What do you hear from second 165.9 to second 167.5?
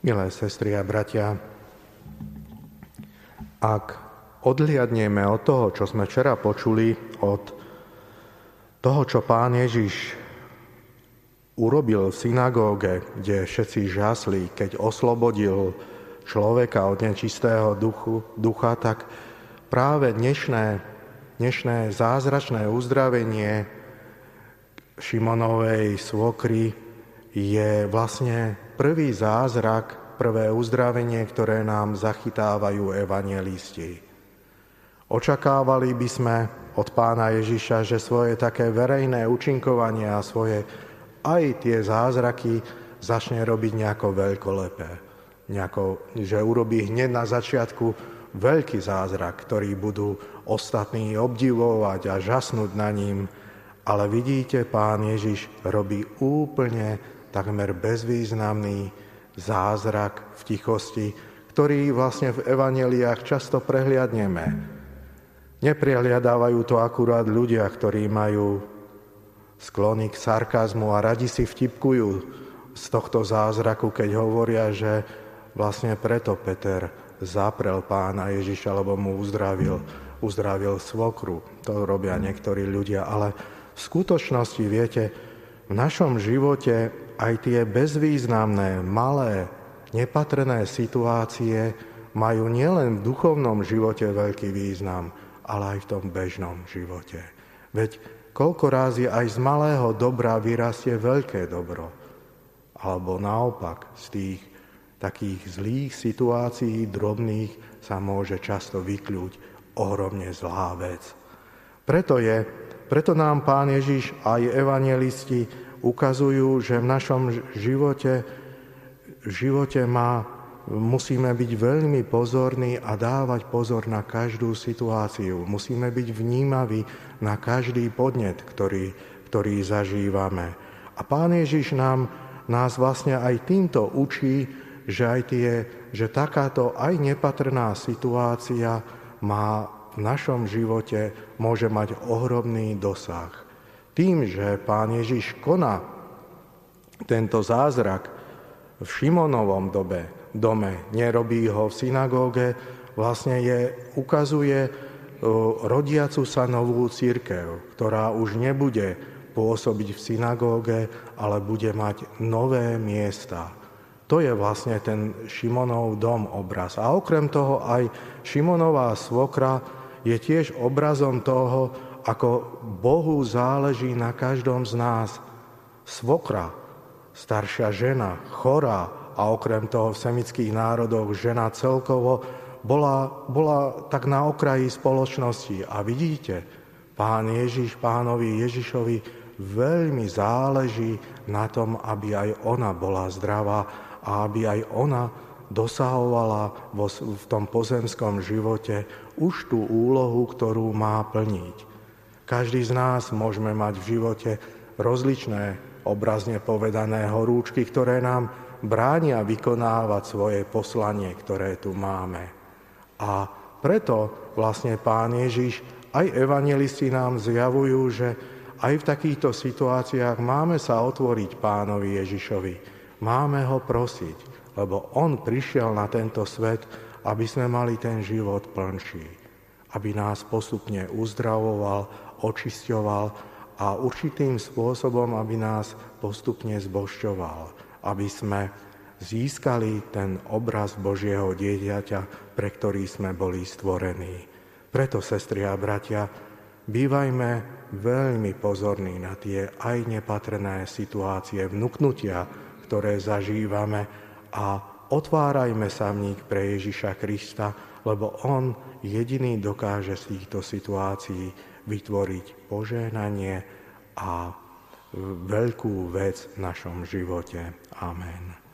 dom obraz. A okrem